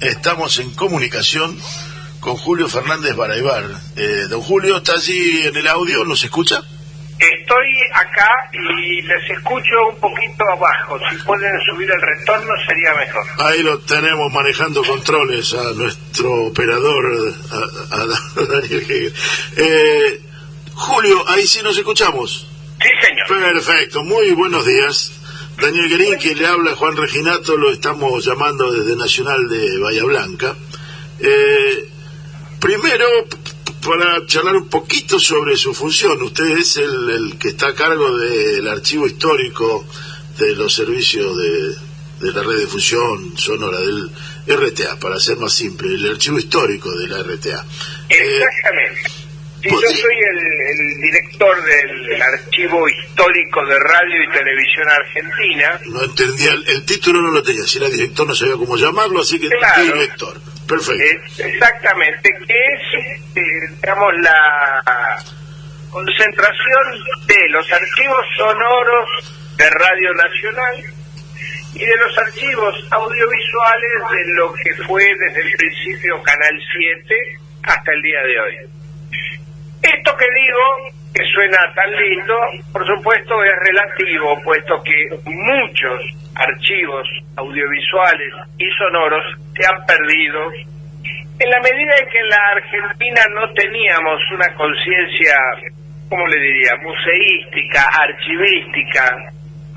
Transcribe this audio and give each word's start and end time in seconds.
estamos 0.00 0.58
en 0.58 0.74
comunicación 0.74 1.58
con 2.20 2.36
Julio 2.36 2.68
Fernández 2.68 3.14
Baraybar. 3.16 3.64
Eh, 3.96 4.26
don 4.28 4.40
Julio, 4.42 4.78
¿está 4.78 4.92
allí 4.92 5.46
en 5.46 5.56
el 5.56 5.66
audio? 5.68 6.04
¿Nos 6.04 6.22
escucha? 6.24 6.62
Estoy 7.18 7.66
acá 7.94 8.30
y 8.52 9.02
les 9.02 9.30
escucho 9.30 9.88
un 9.92 9.98
poquito 9.98 10.44
abajo. 10.52 10.98
Si 11.10 11.16
pueden 11.24 11.52
subir 11.68 11.90
el 11.90 12.00
retorno 12.00 12.52
sería 12.66 12.94
mejor. 12.94 13.24
Ahí 13.38 13.62
lo 13.62 13.78
tenemos 13.80 14.32
manejando 14.32 14.84
controles 14.84 15.52
a 15.52 15.72
nuestro 15.74 16.46
operador, 16.46 17.34
a, 17.50 17.96
a 17.96 18.44
Daniel 18.46 19.12
eh, 19.56 20.20
Julio, 20.74 21.28
ahí 21.28 21.44
sí 21.44 21.60
nos 21.62 21.76
escuchamos. 21.76 22.46
Sí, 22.80 22.88
señor. 23.02 23.52
Perfecto, 23.52 24.04
muy 24.04 24.30
buenos 24.30 24.64
días. 24.64 25.17
Daniel 25.60 25.88
Guerín, 25.88 26.18
que 26.18 26.36
le 26.36 26.46
habla 26.46 26.76
Juan 26.76 26.96
Reginato, 26.96 27.56
lo 27.56 27.72
estamos 27.72 28.24
llamando 28.24 28.70
desde 28.70 28.96
Nacional 28.96 29.48
de 29.48 29.78
Bahía 29.78 30.04
Blanca. 30.04 30.56
Eh, 31.18 31.88
primero, 32.60 33.06
para 33.84 34.24
charlar 34.26 34.54
un 34.54 34.68
poquito 34.68 35.18
sobre 35.18 35.56
su 35.56 35.74
función, 35.74 36.22
usted 36.22 36.58
es 36.58 36.76
el, 36.76 37.36
que 37.40 37.48
está 37.48 37.68
a 37.68 37.74
cargo 37.74 38.16
del 38.16 38.68
archivo 38.68 39.08
histórico 39.08 39.84
de 40.38 40.54
los 40.54 40.72
servicios 40.72 41.36
de, 41.36 42.32
la 42.32 42.42
red 42.44 42.60
de 42.60 42.66
fusión 42.68 43.36
sonora 43.36 43.80
del 43.80 44.10
RTA, 44.46 45.00
para 45.00 45.18
ser 45.18 45.38
más 45.38 45.52
simple, 45.52 45.88
el 45.88 46.08
archivo 46.08 46.38
histórico 46.38 46.96
de 46.96 47.08
la 47.08 47.20
RTA. 47.20 47.66
Exactamente. 48.08 49.17
Sí, 49.62 49.68
yo 49.70 49.88
soy 49.88 50.16
el, 50.30 51.00
director 51.00 51.64
del 51.64 52.22
archivo 52.22 52.88
histórico 52.88 53.66
de 53.66 53.78
radio 53.78 54.22
y 54.22 54.28
televisión 54.30 54.88
argentina. 54.88 55.80
No 55.86 56.04
entendía, 56.04 56.52
el, 56.52 56.84
título 56.86 57.20
no 57.22 57.32
lo 57.32 57.42
tenía, 57.42 57.64
si 57.64 57.78
era 57.78 57.88
director 57.88 58.26
no 58.26 58.34
sabía 58.34 58.54
cómo 58.54 58.76
llamarlo, 58.76 59.20
así 59.20 59.40
que 59.40 59.48
claro, 59.48 59.82
director. 59.82 60.40
Perfecto. 60.68 61.44
exactamente, 61.44 62.30
que 62.46 62.54
es, 62.54 63.36
eh, 63.36 63.70
digamos, 63.80 64.12
la 64.20 65.24
concentración 65.90 66.84
de 67.26 67.48
los 67.48 67.72
archivos 67.72 68.26
sonoros 68.36 69.08
de 69.56 69.70
Radio 69.70 70.12
Nacional 70.14 70.84
y 71.74 71.84
de 71.84 71.96
los 71.96 72.18
archivos 72.18 72.74
audiovisuales 72.90 73.92
de 74.12 74.32
lo 74.34 74.52
que 74.52 74.74
fue 74.84 75.04
desde 75.18 75.40
el 75.40 75.52
principio 75.56 76.22
Canal 76.22 76.60
7 77.04 77.14
hasta 77.62 77.92
el 77.92 78.02
día 78.02 78.22
de 78.22 78.40
hoy. 78.40 78.78
Esto 79.94 80.16
que 80.16 80.26
digo, 80.26 80.92
que 81.14 81.24
suena 81.32 81.58
tan 81.74 81.90
lindo, 81.90 82.36
por 82.72 82.86
supuesto 82.86 83.42
es 83.42 83.52
relativo, 83.66 84.38
puesto 84.44 84.82
que 84.82 85.08
muchos 85.24 86.00
archivos 86.34 87.08
audiovisuales 87.36 88.34
y 88.58 88.68
sonoros 88.76 89.24
se 89.56 89.66
han 89.66 89.84
perdido 89.86 90.52
en 91.40 91.50
la 91.50 91.60
medida 91.60 91.96
en 91.96 92.08
que 92.10 92.18
en 92.18 92.28
la 92.28 92.48
Argentina 92.50 93.22
no 93.34 93.52
teníamos 93.54 94.20
una 94.32 94.54
conciencia, 94.54 95.36
¿cómo 96.08 96.26
le 96.26 96.40
diría?, 96.40 96.72
museística, 96.82 97.84
archivística, 97.92 99.16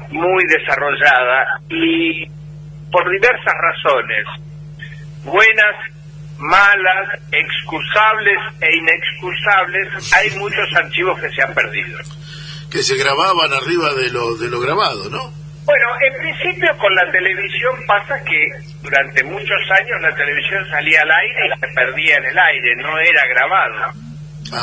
muy 0.09 0.43
desarrollada 0.47 1.45
y 1.69 2.25
por 2.91 3.09
diversas 3.09 3.53
razones, 3.61 4.25
buenas 5.23 5.75
malas, 6.41 7.19
excusables 7.31 8.37
e 8.59 8.75
inexcusables, 8.75 10.13
hay 10.13 10.29
muchos 10.37 10.67
archivos 10.75 11.17
que 11.19 11.31
se 11.31 11.41
han 11.41 11.53
perdido. 11.53 11.97
Que 12.69 12.83
se 12.83 12.95
grababan 12.95 13.53
arriba 13.53 13.93
de 13.93 14.11
lo, 14.11 14.35
de 14.37 14.49
lo 14.49 14.59
grabado, 14.59 15.09
¿no? 15.09 15.31
Bueno, 15.65 15.87
en 16.01 16.13
principio 16.19 16.77
con 16.77 16.93
la 16.95 17.09
televisión 17.11 17.75
pasa 17.87 18.21
que 18.23 18.47
durante 18.81 19.23
muchos 19.23 19.61
años 19.79 20.01
la 20.01 20.13
televisión 20.15 20.67
salía 20.69 21.01
al 21.01 21.11
aire 21.11 21.47
y 21.47 21.51
se 21.59 21.67
perdía 21.75 22.17
en 22.17 22.25
el 22.25 22.39
aire, 22.39 22.75
no 22.77 22.97
era 22.99 23.25
grabado. 23.27 23.93
No, 24.51 24.59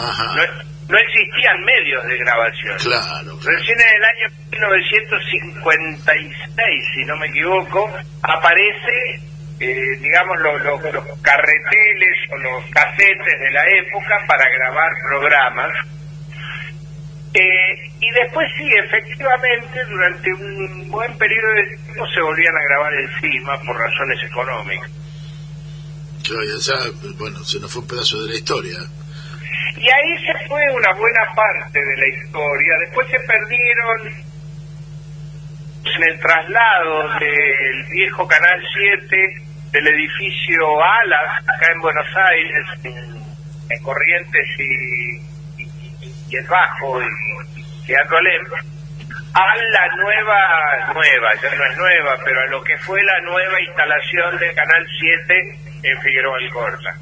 no 0.88 0.98
existían 0.98 1.64
medios 1.64 2.04
de 2.04 2.18
grabación. 2.18 2.76
Claro, 2.78 3.38
Recién 3.44 3.80
en 3.80 3.96
el 3.96 4.04
año 4.04 4.28
1956, 4.50 6.84
si 6.94 7.04
no 7.04 7.16
me 7.16 7.26
equivoco, 7.28 7.88
aparece 8.22 9.20
eh, 9.60 9.98
digamos, 10.00 10.38
los, 10.40 10.62
los, 10.62 11.04
carreteles 11.20 12.16
o 12.30 12.36
los 12.38 12.64
casetes 12.70 13.40
de 13.40 13.50
la 13.50 13.64
época 13.78 14.24
para 14.26 14.48
grabar 14.48 14.90
programas. 15.08 15.72
Eh, 17.34 17.90
y 18.00 18.10
después 18.12 18.46
sí, 18.56 18.70
efectivamente, 18.84 19.84
durante 19.84 20.32
un 20.32 20.90
buen 20.90 21.18
periodo 21.18 21.52
de 21.54 21.76
tiempo 21.76 22.06
se 22.14 22.20
volvían 22.20 22.56
a 22.56 22.62
grabar 22.62 22.94
encima 22.94 23.60
por 23.60 23.76
razones 23.76 24.18
económicas. 24.24 24.90
Ya, 26.22 26.74
bueno, 27.18 27.42
se 27.44 27.58
nos 27.58 27.72
fue 27.72 27.82
un 27.82 27.88
pedazo 27.88 28.22
de 28.22 28.32
la 28.32 28.38
historia. 28.38 28.78
Y 29.76 29.90
ahí 29.90 30.26
se 30.26 30.46
fue 30.46 30.62
una 30.74 30.92
buena 30.94 31.34
parte 31.34 31.78
de 31.78 31.96
la 31.96 32.08
historia. 32.08 32.74
Después 32.80 33.08
se 33.10 33.20
perdieron 33.20 34.28
en 35.84 36.02
el 36.02 36.20
traslado 36.20 37.18
del 37.18 37.84
viejo 37.90 38.26
Canal 38.26 38.60
7 38.76 39.47
del 39.78 39.94
edificio 39.94 40.82
Alas, 40.82 41.44
acá 41.46 41.70
en 41.72 41.80
Buenos 41.80 42.06
Aires, 42.16 42.66
en, 42.82 43.82
Corrientes 43.82 44.48
y, 44.58 45.18
y, 45.62 46.36
el 46.36 46.46
Bajo 46.48 47.00
y, 47.00 47.94
Alcolem, 47.94 48.44
a 49.34 49.56
la 49.56 49.96
nueva, 49.96 50.92
nueva, 50.94 51.34
ya 51.40 51.54
no 51.54 51.64
es 51.64 51.76
nueva, 51.76 52.16
pero 52.24 52.40
a 52.40 52.46
lo 52.46 52.62
que 52.62 52.76
fue 52.78 53.00
la 53.04 53.20
nueva 53.20 53.60
instalación 53.60 54.38
de 54.38 54.52
Canal 54.52 54.86
7 54.98 55.58
en 55.84 56.00
Figueroa 56.00 56.38
Alcorta. 56.38 56.96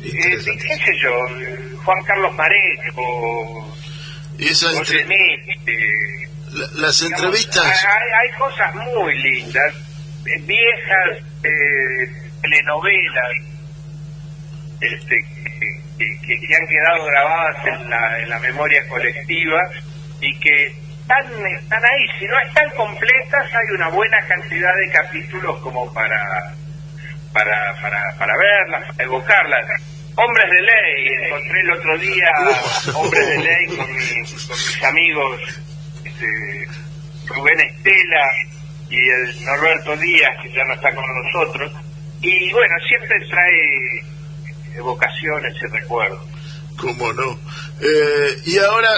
Eh, 0.04 0.38
¿Qué 0.46 0.76
sé 0.76 0.98
yo? 1.02 1.80
Juan 1.84 2.04
Carlos 2.04 2.34
Marejo, 2.36 3.76
y 4.40 4.48
esas 4.48 4.74
las 6.76 7.02
entrevistas... 7.02 7.86
Hay, 7.86 8.30
cosas 8.40 8.74
muy 8.74 9.18
lindas, 9.20 9.76
eh, 10.26 10.42
viejas 10.42 11.24
eh, 11.44 12.32
telenovelas 12.42 13.32
este, 14.80 15.16
que, 16.00 16.40
que, 16.40 16.56
han 16.56 16.68
quedado 16.68 17.06
grabadas 17.06 17.68
en 17.68 17.90
la, 17.90 18.20
en 18.20 18.30
la 18.30 18.40
memoria 18.40 18.88
colectiva 18.88 19.62
y 20.22 20.40
que 20.40 20.68
están, 21.02 21.26
están 21.48 21.84
ahí. 21.84 22.08
Si 22.20 22.26
no 22.26 22.40
están 22.40 22.70
completas, 22.72 23.54
hay 23.54 23.76
una 23.76 23.90
buena 23.90 24.18
cantidad 24.28 24.76
de 24.76 24.90
capítulos 24.92 25.60
como 25.60 25.94
para, 25.94 26.54
para, 27.34 27.76
para, 27.82 28.02
para 28.18 28.38
verlas, 28.38 28.96
para 28.96 29.04
evocarlas 29.04 29.66
Hombres 30.16 30.52
de 30.52 30.62
ley, 30.62 31.08
encontré 31.24 31.62
el 31.62 31.72
otro 31.72 31.98
día 31.98 32.30
hombres 32.94 33.26
de 33.30 33.38
ley 33.38 33.78
con, 33.78 33.96
mis 33.96 34.84
amigos 34.84 35.62
este, 36.04 36.68
Rubén 37.26 37.62
Estela 37.62 38.26
y 38.90 38.98
el 38.98 39.46
Norberto 39.46 39.96
Díaz, 39.96 40.36
que 40.44 40.52
ya 40.52 40.66
no 40.66 40.74
está 40.74 40.94
con 40.94 41.06
nosotros. 41.24 41.72
Y 42.22 42.52
bueno, 42.52 42.76
siempre 42.86 43.18
trae 43.30 44.04
evocaciones 44.76 45.56
y 45.62 45.68
recuerdos. 45.68 46.22
¿Cómo 46.78 47.12
no? 47.14 47.38
Eh, 47.82 48.42
y 48.46 48.58
ahora 48.58 48.90